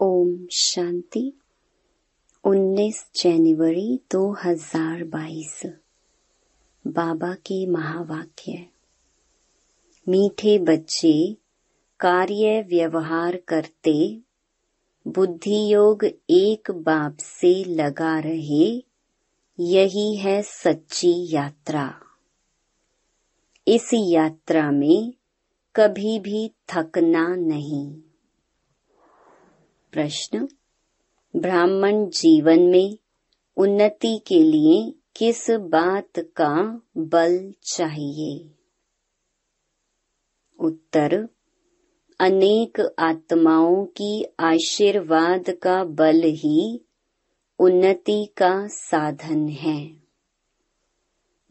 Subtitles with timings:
[0.00, 1.32] ओम शांति।
[2.44, 5.62] 19 जनवरी 2022
[6.86, 8.66] बाबा के महावाक्य।
[10.08, 11.36] मीठे बच्चे,
[12.00, 14.20] कार्य व्यवहार करते
[15.08, 18.84] बुद्धि योग एक बाप से लगा रहे,
[19.60, 21.94] यही है सच्ची यात्रा।
[23.68, 25.14] इस यात्रा में
[25.76, 28.07] कभी भी थकना नहीं।
[29.98, 30.48] प्रश्न,
[31.36, 32.98] ब्राह्मण जीवन में
[33.56, 38.50] उन्नति के लिए किस बात का बल चाहिए?
[40.60, 41.28] उत्तर,
[42.20, 46.84] अनेक आत्माओं की आशीर्वाद का बल ही
[47.58, 49.96] उन्नति का साधन है।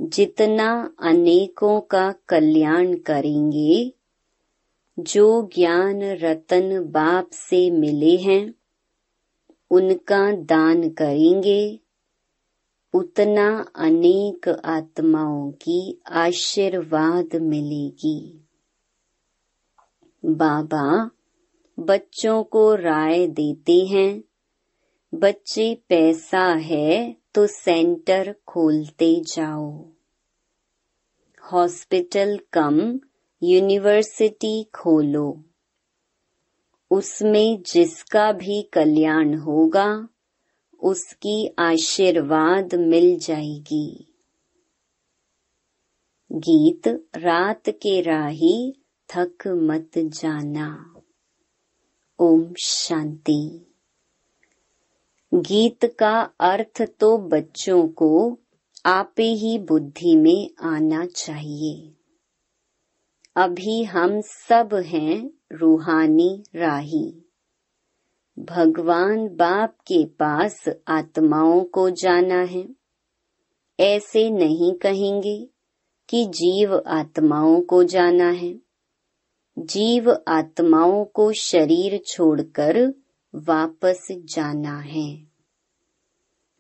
[0.02, 3.97] जितना अनेकों का कल्याण करेंगे
[5.00, 8.54] जो ज्ञान रतन बाप से मिले हैं,
[9.72, 11.80] उनका दान करेंगे।
[12.94, 18.48] उतना अनेक आत्माओं की आशीर्वाद मिलेगी।
[20.26, 21.10] बाबा,
[21.80, 24.24] बच्चों को राय देते हैं।
[25.14, 29.86] बच्चे पैसा है तो सेंटर खोलते जाओ।
[31.54, 33.00] हॉस्पिटल कम
[33.44, 35.44] यूनिवर्सिटी खोलो।
[36.92, 40.08] उसमें जिसका भी कल्याण होगा,
[40.84, 44.14] उसकी आशीर्वाद मिल जाएगी।
[46.32, 48.74] गीत रात के राही
[49.10, 50.94] थक मत जाना।
[52.20, 53.74] ओम शांति।
[55.34, 58.38] गीत का अर्थ तो बच्चों को
[58.86, 61.97] आपे ही बुद्धि में आना चाहिए।
[63.38, 67.16] अभी हम सब हैं रूहानी राही।
[68.40, 72.70] भगवान बाप के पास आत्माओं को जाना है।
[73.80, 75.50] ऐसे नहीं कहेंगे
[76.10, 78.60] कि जीव आत्माओं को जाना है।
[79.60, 82.94] जीव आत्माओं को शरीर छोड़कर
[83.36, 85.24] वापस जाना है।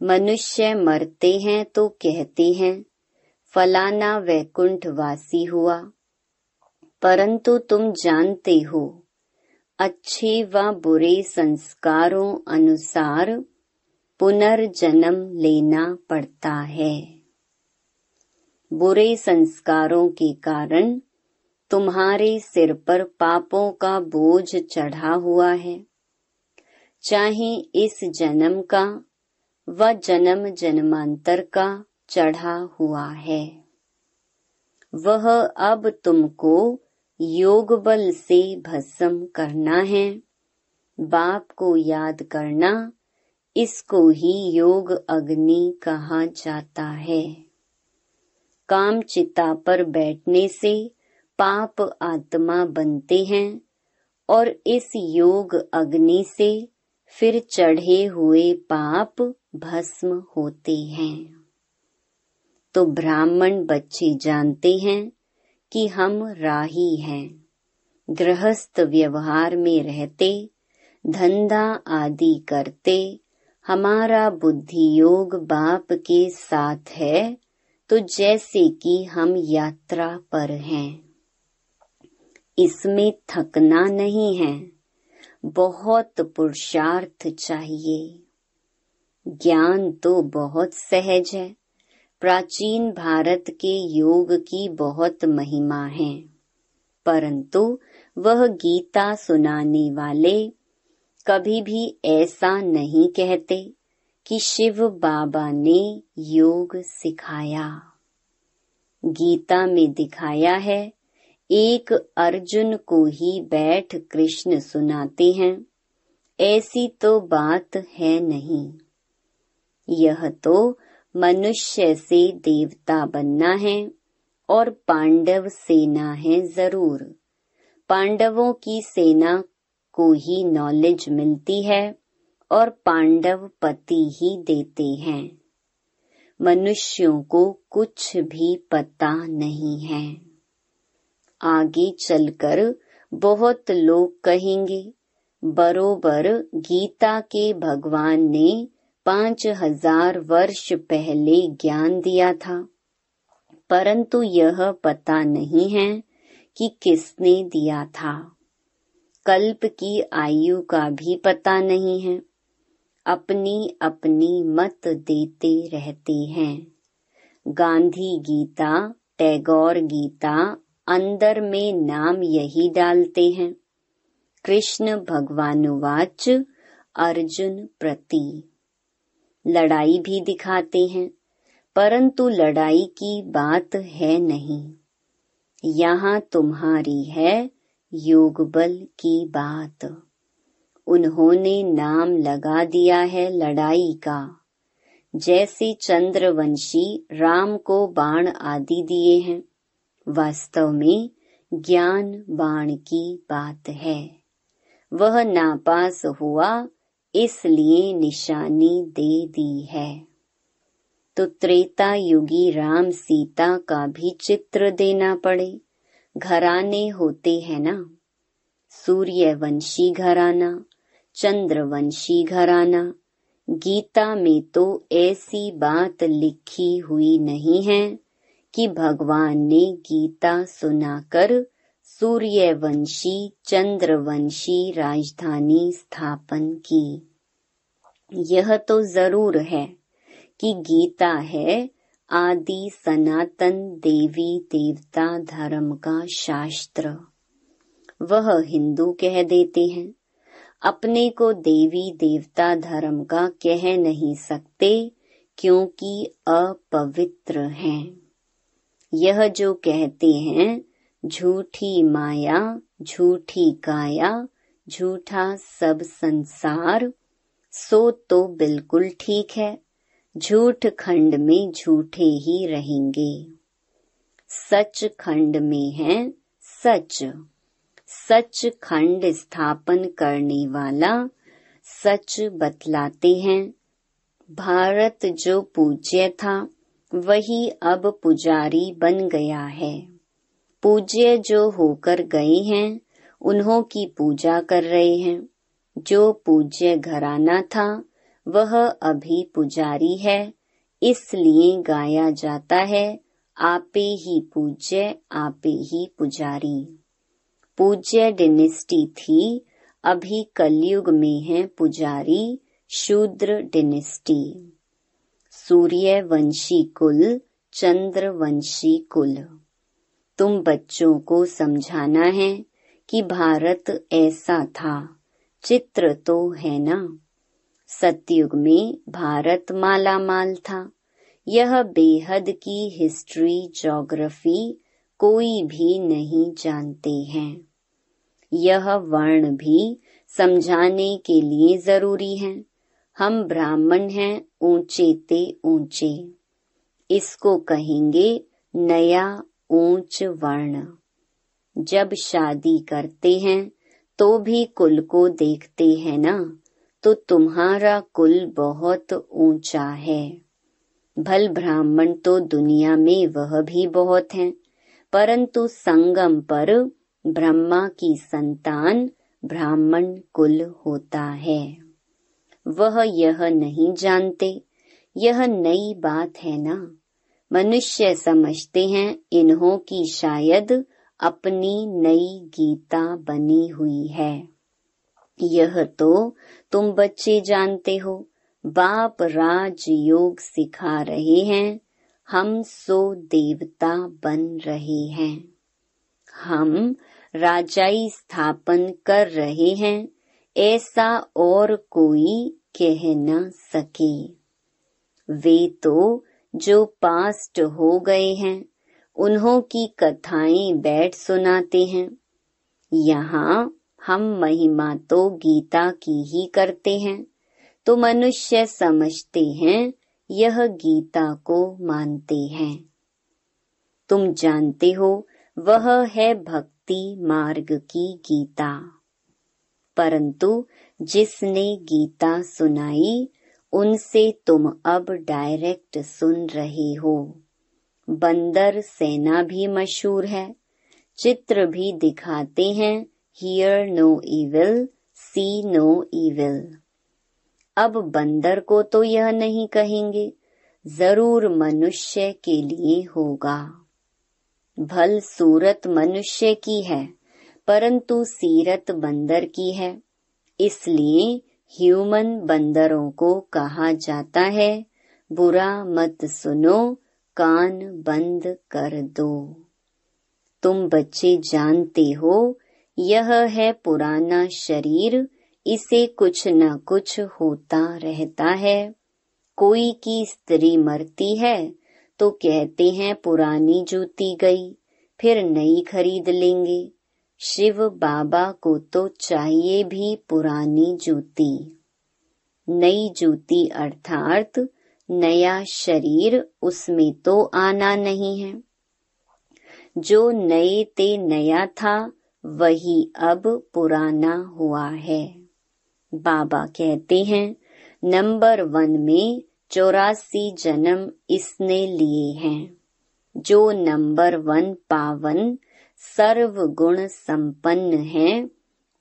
[0.03, 2.85] मनुष्य मरते हैं तो कहते हैं,
[3.45, 5.91] फलाना वैकुंठ वासी हुआ।
[7.01, 9.03] परंतु तुम जानते हो,
[9.79, 13.43] अच्छे व बुरे संस्कारों अनुसार
[14.19, 17.19] पुनर्जन्म लेना पड़ता है।
[18.73, 20.99] बुरे संस्कारों के कारण
[21.69, 25.85] तुम्हारे सिर पर पापों का बोझ चढ़ा हुआ है।
[27.03, 29.03] चाहे इस जन्म का
[29.69, 33.63] व जन्म जन्मांतर का चढ़ा हुआ है।
[34.95, 36.79] वह अब तुमको
[37.21, 40.21] योग बल से भस्म करना है।
[40.99, 42.91] बाप को याद करना,
[43.57, 47.37] इसको ही योग अग्नि कहा जाता है।
[48.69, 50.91] काम चिता पर बैठने से
[51.39, 53.61] पाप आत्मा बनते हैं
[54.29, 56.69] और इस योग अग्नि से
[57.07, 59.21] फिर चढ़े हुए पाप
[59.55, 61.37] भस्म होते हैं।
[62.73, 65.11] तो ब्राह्मण बच्चे जानते हैं
[65.71, 67.45] कि हम राही हैं।
[68.09, 70.49] गृहस्थ व्यवहार में रहते,
[71.07, 73.19] धंधा आदि करते,
[73.67, 77.37] हमारा बुद्धि योग बाप के साथ है
[77.89, 81.03] तो जैसे कि हम यात्रा पर हैं।
[82.59, 84.71] इसमें थकना नहीं है।
[85.45, 88.23] बहुत पुरुषार्थ चाहिए।
[89.27, 91.55] ज्ञान तो बहुत सहज है।
[92.21, 96.23] प्राचीन भारत के योग की बहुत महिमा है।
[97.05, 97.79] परंतु
[98.17, 100.53] वह गीता सुनाने वाले
[101.27, 103.73] कभी भी ऐसा नहीं कहते
[104.27, 107.81] कि शिव बाबा ने योग सिखाया।
[109.05, 110.93] गीता में दिखाया है,
[111.51, 115.65] एक अर्जुन को ही बैठ कृष्ण सुनाते हैं,
[116.39, 118.73] ऐसी तो बात है नहीं।
[119.89, 120.79] यह तो
[121.17, 123.91] मनुष्य से देवता बनना है
[124.49, 127.15] और पांडव सेना है ज़रूर।
[127.89, 129.43] पांडवों की सेना
[129.91, 131.95] को ही नॉलेज मिलती है
[132.51, 135.37] और पांडव पति ही देते हैं।
[136.41, 140.21] मनुष्यों को कुछ भी पता नहीं है।
[141.41, 142.75] आगे चलकर
[143.13, 144.93] बहुत लोग कहेंगे,
[145.43, 148.67] बरोबर गीता के भगवान ने
[149.07, 152.67] पाँच हज़ार वर्ष पहले ज्ञान दिया था।
[153.69, 156.03] परंतु यह पता नहीं है
[156.57, 158.31] कि किसने दिया था।
[159.25, 162.21] कल्प की आयु का भी पता नहीं है।
[163.05, 166.67] अपनी अपनी मत देते रहते हैं।
[167.47, 170.57] गांधी गीता, टैगोर गीता,
[170.87, 173.55] अंदर में नाम यही डालते हैं।
[174.45, 176.29] कृष्ण भगवानुवाच
[176.95, 178.53] अर्जुन प्रति।
[179.47, 181.11] लड़ाई भी दिखाते हैं,
[181.75, 184.73] परंतु लड़ाई की बात है नहीं।
[185.65, 187.51] यहाँ तुम्हारी है
[187.93, 190.03] योग बल की बात।
[190.87, 194.37] उन्होंने नाम लगा दिया है लड़ाई का।
[195.15, 199.43] जैसे चंद्रवंशी राम को बाण आदि दिए हैं,
[200.07, 201.09] वास्तव में
[201.53, 204.15] ज्ञान बाण की बात है।
[204.93, 206.67] वह नापास हुआ
[207.23, 210.01] इसलिए निशानी दे दी है।
[211.17, 215.59] तो त्रेता युगी राम सीता का भी चित्र देना पड़े।
[216.17, 217.89] घराने होते हैं ना।
[218.69, 220.65] सूर्यवंशी घराना,
[221.15, 222.93] चंद्रवंशी घराना।
[223.49, 227.99] गीता में तो ऐसी बात लिखी हुई नहीं है
[228.53, 231.45] कि भगवान ने गीता सुनाकर
[231.99, 237.07] सूर्यवंशी चंद्रवंशी राजधानी स्थापन की।
[238.13, 239.73] यह तो ज़रूर है
[240.39, 241.69] कि गीता है
[242.11, 246.89] आदि सनातन देवी देवता धर्म का शास्त्र।
[248.01, 249.93] वह हिंदू कह देते हैं।
[250.61, 254.91] अपने को देवी देवता धर्म का कह नहीं सकते
[255.37, 258.01] क्योंकि अपवित्र हैं।
[258.93, 260.66] यह जो कहते हैं
[261.05, 264.27] झूठी माया, झूठी काया
[264.69, 266.91] झूठा सब संसार,
[267.51, 269.59] सो तो बिल्कुल ठीक है।
[270.17, 273.27] झूठ खंड में झूठे ही रहेंगे।
[274.29, 277.05] सच खंड में है सच।
[277.87, 281.07] सच खंड स्थापन करने वाला
[281.63, 283.53] सच बतलाते हैं।
[284.31, 286.49] भारत जो पूज्य था,
[286.93, 289.96] वही अब पुजारी बन गया है।
[290.63, 292.79] पूज्य जो होकर गए हैं,
[293.21, 295.29] उन्हों की पूजा कर रहे हैं।
[295.77, 297.83] जो पूज्य घराना था,
[298.27, 300.33] वह अभी पुजारी है,
[300.83, 302.99] इसलिए गाया जाता है,
[303.37, 306.79] आपे ही पूज्य, आपे ही पुजारी।
[307.57, 309.45] पूज्य डिनेस्टी थी,
[309.83, 314.53] अभी कलयुग में है पुजारी, शूद्र डिनेस्टी।
[315.31, 317.21] सूर्य वंशी कुल
[317.53, 319.39] चंद्र वंशी कुल।
[320.17, 322.45] तुम बच्चों को समझाना है
[322.89, 324.95] कि भारत ऐसा था,
[325.43, 326.97] चित्र तो है ना।
[327.67, 330.71] सतयुग में भारत माला माल था।
[331.27, 334.61] यह बेहद की हिस्ट्री जोग्राफी
[334.97, 337.41] कोई भी नहीं जानते हैं।
[338.33, 342.43] यह वर्ण भी समझाने के लिए ज़रूरी है।
[342.97, 346.11] हम ब्राह्मण हैं ऊँचे ते ऊँचे।
[346.91, 348.23] इसको कहेंगे
[348.55, 350.65] नया ऊंच वर्ण।
[351.57, 353.51] जब शादी करते हैं
[353.99, 356.37] तो भी कुल को देखते हैं ना?
[356.83, 360.21] तो तुम्हारा कुल बहुत ऊँचा है।
[360.99, 364.33] भल ब्राह्मण तो दुनिया में वह भी बहुत हैं,
[364.93, 366.71] परंतु संगम पर
[367.07, 368.89] ब्रह्मा की संतान
[369.25, 371.57] ब्राह्मण कुल होता है।
[372.47, 374.43] वह यह नहीं जानते
[374.97, 376.76] यह नई बात है ना?
[377.33, 380.65] मनुष्य समझते हैं, इन्हों की शायद
[380.99, 384.27] अपनी नई गीता बनी हुई है।
[385.21, 386.15] यह तो
[386.51, 388.07] तुम बच्चे जानते हो,
[388.45, 391.59] बाप राज योग सिखा रहे हैं,
[392.09, 395.33] हम सो देवता बन रहे हैं।
[396.15, 396.75] हम
[397.15, 399.87] राजाई स्थापन कर रहे हैं,
[400.37, 404.03] ऐसा और कोई कह न सके।
[405.13, 406.03] वे तो
[406.35, 408.45] जो पास्ट हो गए हैं,
[408.95, 411.97] उन्हों की कथाएँ बैठ सुनाते हैं।
[412.73, 417.07] यहाँ हम महिमा तो गीता की ही करते हैं
[417.65, 419.73] तो मनुष्य समझते हैं,
[420.11, 422.65] यह गीता को मानते हैं।
[423.89, 425.07] तुम जानते हो,
[425.39, 428.71] वह है भक्ति मार्ग की गीता।
[429.77, 430.47] परंतु
[430.81, 433.09] जिसने गीता सुनाई
[433.57, 436.95] उनसे तुम अब डायरेक्ट सुन रहे हो।
[437.87, 440.35] बंदर सेना भी मशहूर है,
[440.99, 442.85] चित्र भी दिखाते हैं।
[443.17, 446.41] Hear no evil see no evil
[447.57, 450.11] अब बंदर को तो यह नहीं कहेंगे,
[450.65, 453.39] ज़रूर मनुष्य के लिए होगा।
[454.57, 456.87] भल सूरत मनुष्य की है,
[457.47, 459.77] परंतु सीरत बंदर की है,
[460.39, 464.65] इसलिए ह्यूमन बंदरों को कहा जाता है।
[465.11, 466.77] बुरा मत सुनो,
[467.17, 469.35] कान बंद कर दो।
[470.43, 472.39] तुम बच्चे जानते हो,
[472.79, 475.07] यह है पुराना शरीर,
[475.47, 478.75] इसे कुछ न कुछ होता रहता है।
[479.35, 481.53] कोई की स्त्री मरती है
[481.99, 484.55] तो कहते हैं पुरानी जूती गई,
[485.01, 486.71] फिर नई खरीद लेंगे।
[487.19, 491.59] शिव बाबा को तो चाहिए भी पुरानी जूती।
[492.49, 494.31] नई जूती अर्थात
[494.89, 498.43] नया शरीर, उसमें तो आना नहीं है।
[499.77, 501.91] जो नए ते नया था,
[502.25, 505.15] वही अब पुराना हुआ है।
[505.93, 507.35] बाबा कहते हैं,
[507.83, 509.21] नंबर वन में
[509.51, 512.57] चौरासी जन्म इसने लिए हैं।
[513.17, 515.37] जो नंबर वन पावन
[515.95, 518.29] सर्व गुण संपन्न है,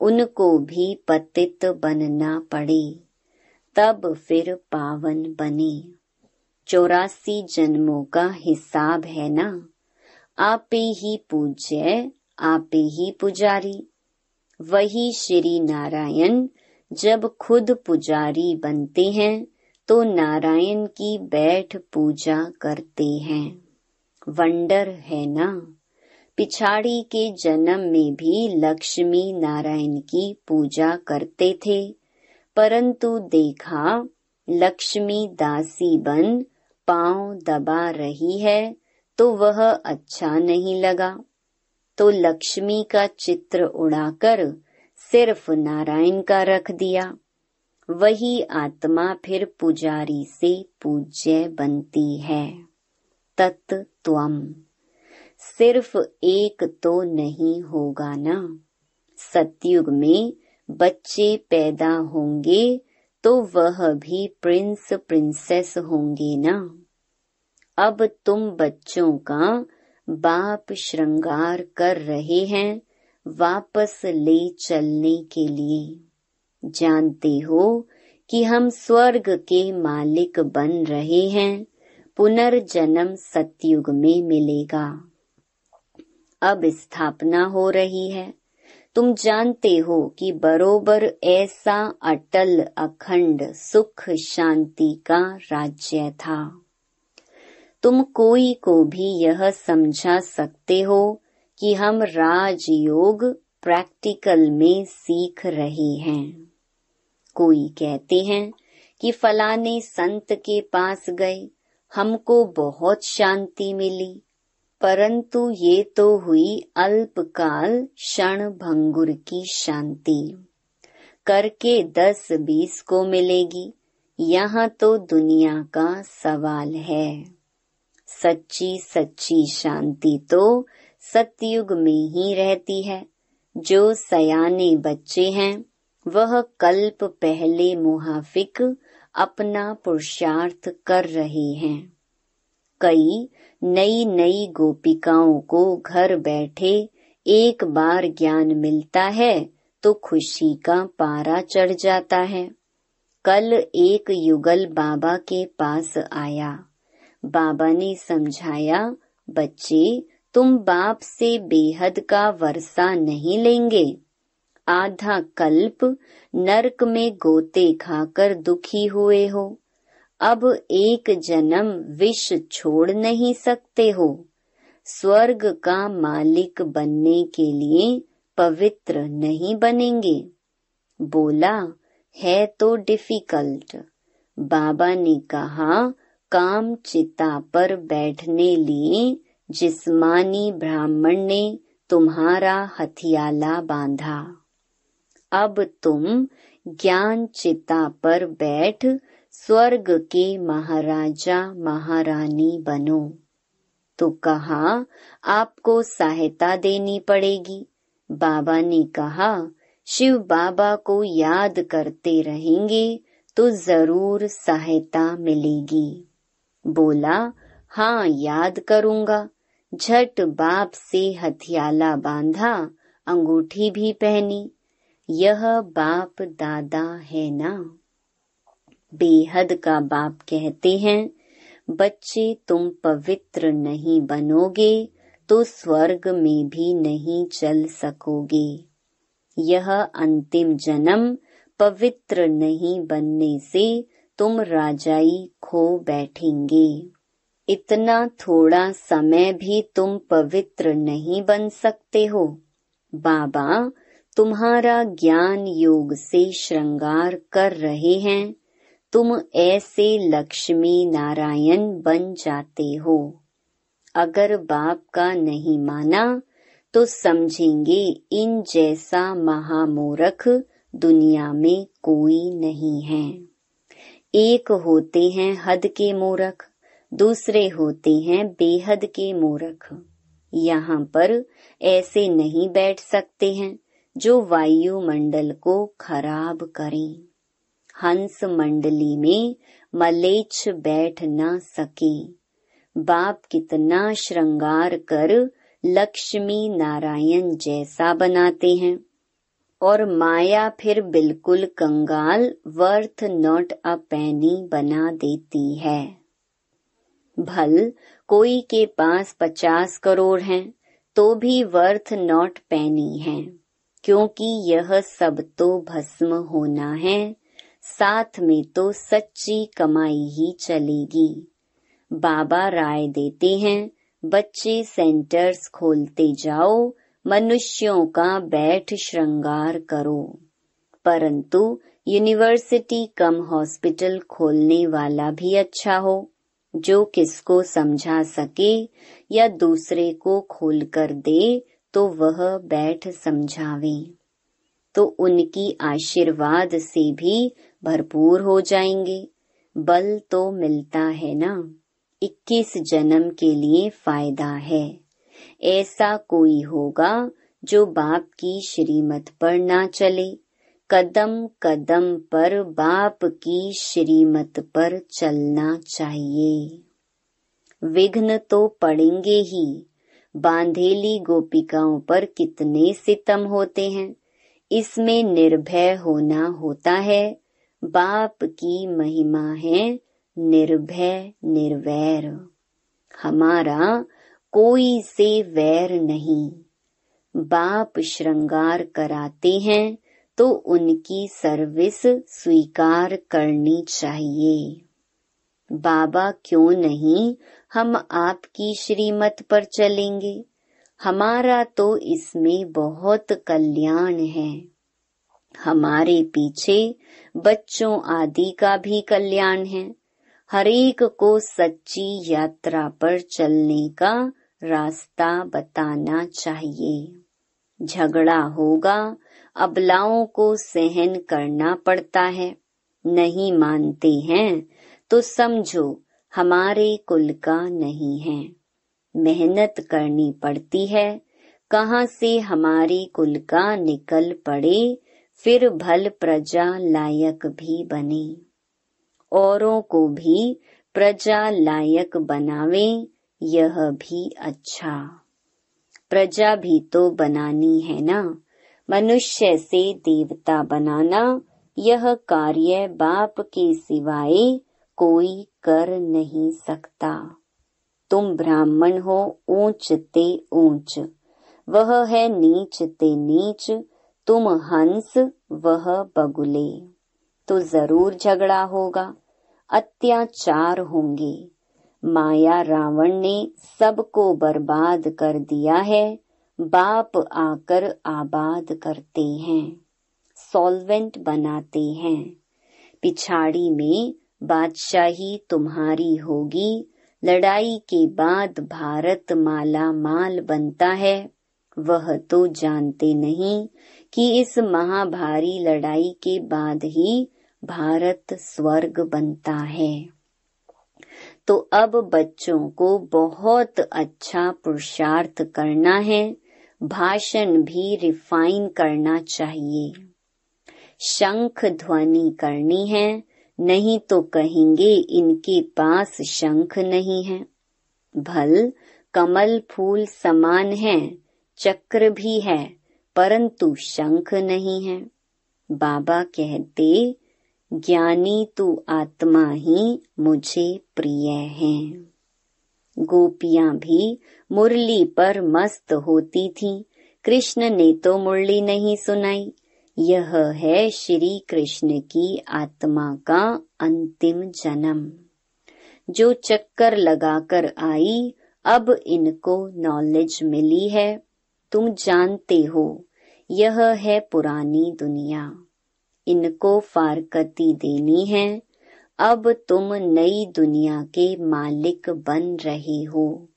[0.01, 3.01] उनको भी पतित बनना पड़े।
[3.77, 5.83] तब फिर पावन बने।
[6.67, 9.69] चौरासी जन्मों का हिसाब है ना?
[10.39, 13.87] आपे ही पूज्य आपे ही पुजारी।
[14.61, 16.49] वही श्री नारायण
[16.93, 19.47] जब खुद पुजारी बनते हैं
[19.89, 23.65] तो नारायण की बैठ पूजा करते हैं।
[24.29, 25.76] वंडर है ना?
[26.37, 31.95] पिछाड़ी के जन्म में भी लक्ष्मी नारायण की पूजा करते थे,
[32.57, 34.07] परंतु देखा,
[34.51, 36.45] लक्ष्मी दासी बन
[36.89, 38.77] पाँव दबा रही है
[39.19, 41.19] तो वह अच्छा नहीं लगा।
[41.99, 44.47] तो लक्ष्मी का चित्र उड़ाकर
[45.13, 47.17] सिर्फ़ नारायण का रख दिया।
[47.91, 52.59] वही आत्मा फिर पुजारी से पूज्य बनती है।
[53.39, 54.43] तत्त्वम।
[55.47, 58.59] सिर्फ़ एक तो नहीं होगा ना।
[59.19, 60.33] सतयुग में
[60.71, 62.81] बच्चे पैदा होंगे
[63.23, 66.57] तो वह भी प्रिंस प्रिंसेस होंगे ना।
[67.79, 69.67] अब तुम बच्चों का
[70.09, 72.81] बाप श्रृंगार कर रहे हैं
[73.27, 76.01] वापस ले चलने के लिए।
[76.65, 77.87] जानते हो
[78.31, 81.67] कि हम स्वर्ग के मालिक बन रहे हैं,
[82.17, 85.11] पुनर्जन्म सतयुग में मिलेगा।
[86.43, 88.35] अब स्थापना हो रही है।
[88.95, 96.61] तुम जानते हो कि बरोबर ऐसा अटल अखंड सुख शांति का राज्य था।
[97.83, 101.23] तुम कोई को भी यह समझा सकते हो
[101.59, 103.25] कि हम राजयोग
[103.63, 106.53] प्रैक्टिकल में सीख रहे हैं।
[107.35, 108.53] कोई कहते हैं
[109.01, 111.49] कि फलाने संत के पास गए,
[111.95, 114.23] हमको बहुत शांति मिली।
[114.81, 120.47] परंतु ये तो हुई अल्पकाल क्षण भंगुर की शांति।
[121.27, 123.73] करके दस बीस को मिलेगी।
[124.21, 127.25] यहाँ तो दुनिया का सवाल है।
[128.07, 130.67] सच्ची सच्ची शांति तो
[131.01, 133.07] सतयुग में ही रहती है।
[133.57, 135.65] जो सयाने बच्चे हैं,
[136.07, 138.77] वह कल्प पहले मुहाफिक
[139.15, 141.93] अपना पुरुषार्थ कर रहे हैं।
[142.81, 143.29] कई
[143.63, 146.89] नई नई गोपिकाओं को घर बैठे
[147.27, 149.51] एक बार ज्ञान मिलता है
[149.83, 152.51] तो खुशी का पारा चढ़ जाता है।
[153.25, 156.65] कल एक युगल बाबा के पास आया।
[157.25, 158.97] बाबा ने समझाया,
[159.31, 163.97] बच्चे, तुम बाप से बेहद का वर्षा नहीं लेंगे।
[164.69, 165.99] आधा कल्प
[166.35, 169.59] नरक में गोते खाकर दुखी हुए हो।
[170.21, 174.27] अब एक जन्म विष छोड़ नहीं सकते हो।
[174.85, 178.03] स्वर्ग का मालिक बनने के लिए
[178.39, 180.31] पवित्र नहीं बनेंगे।
[181.01, 181.69] बोला,
[182.19, 183.77] है तो डिफ़िकल्ट
[184.39, 185.93] बाबा ने कहा,
[186.33, 189.21] काम चिता पर बैठने लिए
[189.51, 191.59] जिस्मानी ब्राह्मण ने
[191.91, 194.37] तुम्हारा हथियाला बांधा।
[195.33, 196.27] अब तुम
[196.69, 198.87] ज्ञान चिता पर बैठ
[199.47, 203.19] स्वर्ग के महाराजा महारानी बनो।
[203.99, 204.85] तो कहा,
[205.25, 207.67] आपको सहायता देनी पड़ेगी।
[208.13, 209.51] बाबा ने कहा,
[209.87, 213.01] शिव बाबा को याद करते रहेंगे
[213.37, 216.09] तो ज़रूर सहायता मिलेगी।
[216.67, 217.33] बोला
[217.69, 219.29] हाँ याद करूँगा।
[219.75, 222.71] झट बाप से हथियाला बांधा,
[223.07, 224.51] अंगूठी भी पहनी।
[225.11, 227.79] यह बाप दादा है ना?
[228.97, 231.11] बेहद का बाप कहते हैं,
[231.71, 234.89] बच्चे तुम पवित्र नहीं बनोगे
[235.29, 238.49] तो स्वर्ग में भी नहीं चल सकोगे।
[239.39, 241.17] यह अंतिम जन्म
[241.61, 243.85] पवित्र नहीं बनने से
[244.19, 246.87] तुम राजाई खो बैठेंगे।
[247.49, 252.27] इतना थोड़ा समय भी तुम पवित्र नहीं बन सकते हो।
[252.95, 253.71] बाबा,
[254.17, 258.35] तुम्हारा ज्ञान योग से श्रृंगार कर रहे हैं।
[258.93, 263.21] तुम ऐसे लक्ष्मी नारायण बन जाते हो।
[263.95, 266.23] अगर बाप का नहीं माना
[266.75, 270.29] तो समझेंगे इन जैसा महामूर्ख
[270.75, 273.21] दुनिया में कोई नहीं है।
[274.15, 276.49] एक होते हैं हद के मूर्ख,
[276.95, 279.85] दूसरे होते हैं बेहद के मूर्ख।
[280.35, 281.25] यहाँ पर
[281.63, 283.59] ऐसे नहीं बैठ सकते हैं
[283.97, 287.16] जो वायुमंडल को खराब करें।
[287.83, 289.37] हंस मंडली में
[289.75, 291.97] मलेच्छ बैठ न सके।
[292.77, 295.13] बाप कितना श्रृंगार कर
[295.65, 298.79] लक्ष्मी नारायण जैसा बनाते हैं।
[299.63, 305.97] और माया फिर बिल्कुल कंगाल, वर्थ नॉट अ पैनी बना देती है।
[307.19, 307.73] भल,
[308.09, 310.53] कोई के पास पचास करोड़ हैं
[310.97, 313.21] तो भी वर्थ नॉट पैनी है,
[313.85, 317.26] क्योंकि यह सब तो भस्म होना है।
[317.67, 321.33] साथ में तो सच्ची कमाई ही चलेगी।
[321.93, 323.71] बाबा राय देते हैं,
[324.05, 326.73] बच्चे सेंटर्स खोलते जाओ,
[327.07, 330.19] मनुष्यों का बैठ श्रृंगार करो।
[330.85, 336.11] परंतु यूनिवर्सिटी कम हॉस्पिटल खोलने वाला भी अच्छा हो,
[336.57, 338.69] जो किसको समझा सके
[339.13, 344.06] या दूसरे को खोल कर दे तो वह बैठ समझावे।
[344.77, 347.33] तो उनकी आशीर्वाद से भी
[347.65, 349.09] भरपूर हो जाएँगे।
[349.59, 351.55] बल तो मिलता है ना?
[352.03, 354.81] इक्कीस जन्म के लिए फ़ायदा है।
[355.43, 357.11] ऐसा कोई होगा
[357.45, 360.19] जो बाप की श्रीमत पर ना चले।
[360.71, 366.63] कदम कदम पर बाप की श्रीमत पर चलना चाहिए।
[367.65, 369.67] विघ्न तो पड़ेंगे ही।
[370.17, 373.97] बांधेली गोपिकाओं पर कितने सितम होते हैं।
[374.53, 377.17] इसमें निर्भय होना होता है।
[377.65, 379.81] बाप की महिमा है
[380.19, 382.29] निर्भय, निर्वैर।
[383.03, 383.85] हमारा
[384.33, 386.33] कोई से वैर नहीं।
[387.17, 389.79] बाप श्रृंगार कराते हैं
[390.19, 394.61] तो उनकी सर्विस स्वीकार करनी चाहिए।
[395.53, 397.17] बाबा क्यों नहीं,
[397.55, 400.25] हम आपकी श्रीमत पर चलेंगे।
[400.83, 404.43] हमारा तो इसमें बहुत कल्याण है।
[405.45, 406.75] हमारे पीछे
[407.17, 409.75] बच्चों आदि का भी कल्याण है।
[410.31, 414.13] हरेक को सच्ची यात्रा पर चलने का
[414.45, 417.03] रास्ता बताना चाहिए।
[417.63, 418.97] झगड़ा होगा,
[419.37, 422.37] अबलाओं को सहन करना पड़ता है।
[422.87, 424.47] नहीं मानते हैं
[424.91, 425.83] तो समझो,
[426.15, 428.36] हमारे कुल का नहीं है।
[428.97, 431.01] मेहनत करनी पड़ती है।
[431.51, 434.79] कहाँ से हमारी कुल का निकल पड़े,
[435.15, 438.17] फिर भल प्रजा लायक भी बने।
[439.13, 440.41] औरों को भी
[440.75, 442.87] प्रजा लायक बनावे,
[443.23, 445.01] यह भी अच्छा।
[445.91, 448.19] प्रजा भी तो बनानी है ना।
[448.71, 451.21] मनुष्य से देवता बनाना,
[451.59, 454.41] यह कार्य बाप के सिवाय
[454.77, 457.17] कोई कर नहीं सकता।
[457.91, 460.79] तुम ब्राह्मण हो, ऊंच ते ऊंच।
[461.49, 463.51] वह है नीच ते नीच,
[464.07, 464.95] तुम हंस,
[465.33, 466.63] वह बगुले।
[467.29, 468.95] तो ज़रूर झगड़ा होगा,
[469.51, 471.31] अत्याचार होंगे।
[471.85, 475.99] माया रावण ने सबको बर्बाद कर दिया है,
[476.41, 479.61] बाप आकर आबाद करते हैं,
[480.33, 482.17] सॉल्वेंट बनाते हैं।
[482.83, 486.69] पिछाड़ी में बादशाही तुम्हारी होगी
[487.05, 491.11] लड़ाई के बाद भारत माला माल बनता है।
[491.59, 493.49] वह तो जानते नहीं
[493.95, 497.09] कि इस महाभारी लड़ाई के बाद ही
[497.45, 499.87] भारत स्वर्ग बनता है।
[501.27, 506.17] तो अब बच्चों को बहुत अच्छा पुरुषार्थ करना है।
[506.63, 509.73] भाषण भी रिफाइन करना चाहिए।
[510.81, 513.03] शंख ध्वनि करनी है।
[513.41, 517.27] नहीं तो कहेंगे इनके पास शंख नहीं है।
[517.97, 518.53] भल,
[518.95, 520.99] कमल फूल समान है,
[521.39, 522.57] चक्र भी है,
[522.97, 524.91] परंतु शंख नहीं है।
[525.51, 526.97] बाबा कहते,
[527.53, 531.71] ज्ञानी तू आत्मा ही मुझे प्रिय है।
[532.79, 533.99] गोपियाँ भी
[534.33, 536.63] मुरली पर मस्त होती थीं।
[537.05, 539.33] कृष्ण ने तो मुरली नहीं सुनाई।
[539.79, 544.93] यह है श्री कृष्ण की आत्मा का अंतिम जन्म।
[545.91, 551.03] जो चक्कर लगाकर आई, अब इनको नॉलेज मिली है।
[551.53, 552.85] तुम जानते हो,
[553.31, 555.39] यह है पुरानी दुनिया।
[556.09, 558.43] इनको फारकती देनी है।
[558.99, 563.29] अब तुम नई दुनिया के मालिक बन रहे हो।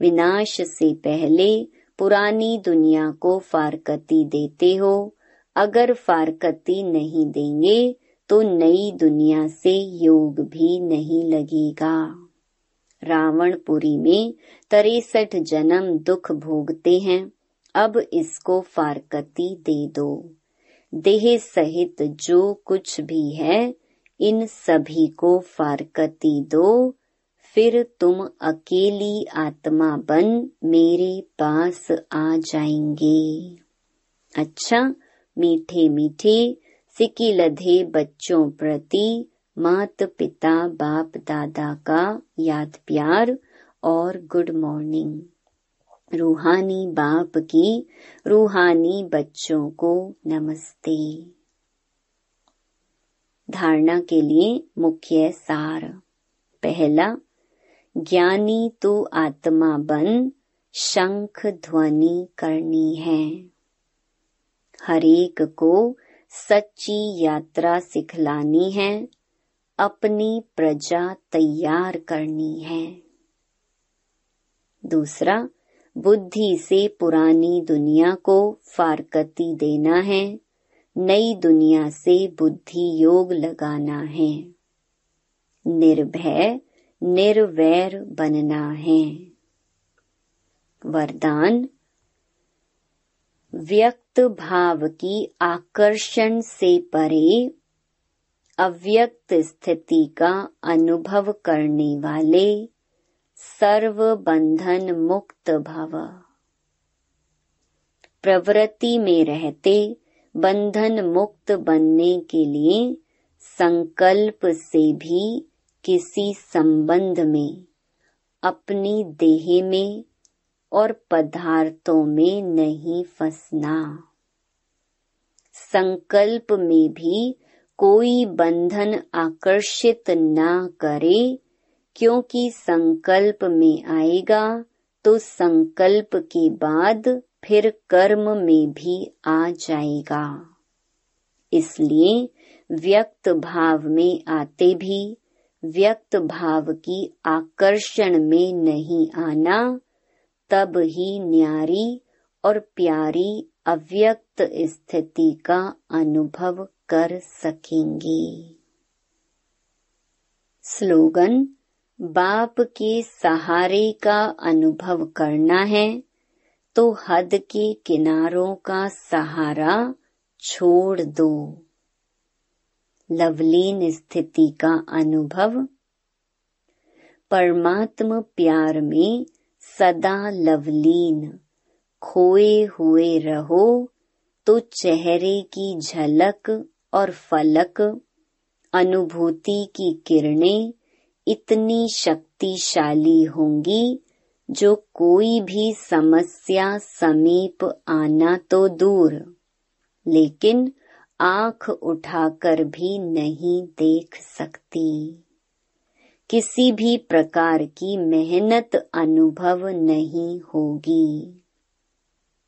[0.00, 5.14] विनाश से पहले पुरानी दुनिया को फारकती देते हो
[5.58, 7.96] अगर फारकती नहीं देंगे
[8.28, 12.26] तो नई दुनिया से योग भी नहीं लगेगा।
[13.04, 14.34] रावणपुरी में
[14.70, 17.32] तिरसठ जन्म दुख भोगते हैं,
[17.74, 20.30] अब इसको फारकती दे दो।
[20.94, 23.74] देह सहित जो कुछ भी है,
[24.20, 26.94] इन सभी को फारकती दो।
[27.54, 33.56] फिर तुम अकेली आत्मा बन, मेरे पास आ जाएँगे।
[34.38, 34.94] अच्छा
[35.38, 43.38] मीठे मीठे सिकी लधे बच्चों प्रति मात पिता, बाप दादा का याद प्यार
[43.82, 45.22] और गुड मॉर्निंग।
[46.14, 47.86] रूहानी बाप की
[48.26, 51.22] रूहानी बच्चों को नमस्ते।
[53.50, 56.00] धारणा के लिए मुख्य सार।
[56.62, 57.16] पहला,
[57.96, 60.32] ज्ञानी तो आत्मा बन,
[60.74, 63.57] शंख ध्वनि करनी है।
[64.82, 65.96] हरेक को
[66.28, 69.08] सच्ची यात्रा सिखलानी है,
[69.78, 73.02] अपनी प्रजा तैयार करनी है।
[74.86, 75.48] दूसरा,
[75.98, 80.40] बुद्धि से पुरानी दुनिया को फारकती देना है,
[80.96, 84.48] नई दुनिया से बुद्धि योग लगाना है।
[85.66, 86.60] निर्भय,
[87.02, 89.18] निर्वैर बनना है।
[90.86, 91.68] वरदान
[94.20, 97.54] भाव की आकर्षण से परे
[98.58, 102.68] अव्यक्त स्थिति का अनुभव करने वाले
[103.36, 106.22] सर्व बंधन मुक्त भव।
[108.22, 109.96] प्रवृत्ति में रहते
[110.36, 112.96] बंधन मुक्त बनने के लिए
[113.40, 115.48] संकल्प से भी
[115.84, 117.64] किसी संबंध में,
[118.42, 120.04] अपनी देह में
[120.72, 124.07] और पदार्थों में नहीं फंसना।
[125.72, 127.36] संकल्प में भी
[127.78, 131.38] कोई बंधन आकर्षित ना करे,
[131.96, 134.64] क्योंकि संकल्प में आएगा
[135.04, 137.08] तो संकल्प के बाद
[137.44, 140.26] फिर कर्म में भी आ जाएगा।
[141.52, 142.28] इसलिए
[142.70, 145.16] व्यक्त भाव में आते भी,
[145.64, 149.80] व्यक्त भाव की आकर्षण में नहीं आना,
[150.50, 152.00] तब ही न्यारी
[152.44, 158.54] और प्यारी अव्यक्त स्थिति का अनुभव कर सकेंगे।
[160.64, 161.48] स्लोगन,
[162.00, 166.02] बाप के सहारे का अनुभव करना है
[166.76, 169.94] तो हद के किनारों का सहारा
[170.40, 171.32] छोड़ दो।
[173.10, 175.62] लवलीन स्थिति का अनुभव,
[177.30, 179.26] परमात्म प्यार में
[179.78, 181.38] सदा लवलीन।
[182.02, 183.92] खोए हुए रहो
[184.46, 188.00] तो चेहरे की झलक और फलक,
[188.72, 190.72] अनुभूति की किरणें
[191.28, 194.00] इतनी शक्तिशाली होंगी
[194.50, 199.36] जो कोई भी समस्या समीप आना तो दूर,
[200.06, 200.72] लेकिन
[201.20, 205.24] आँख उठाकर भी नहीं देख सकती।
[206.30, 211.42] किसी भी प्रकार की मेहनत अनुभव नहीं होगी।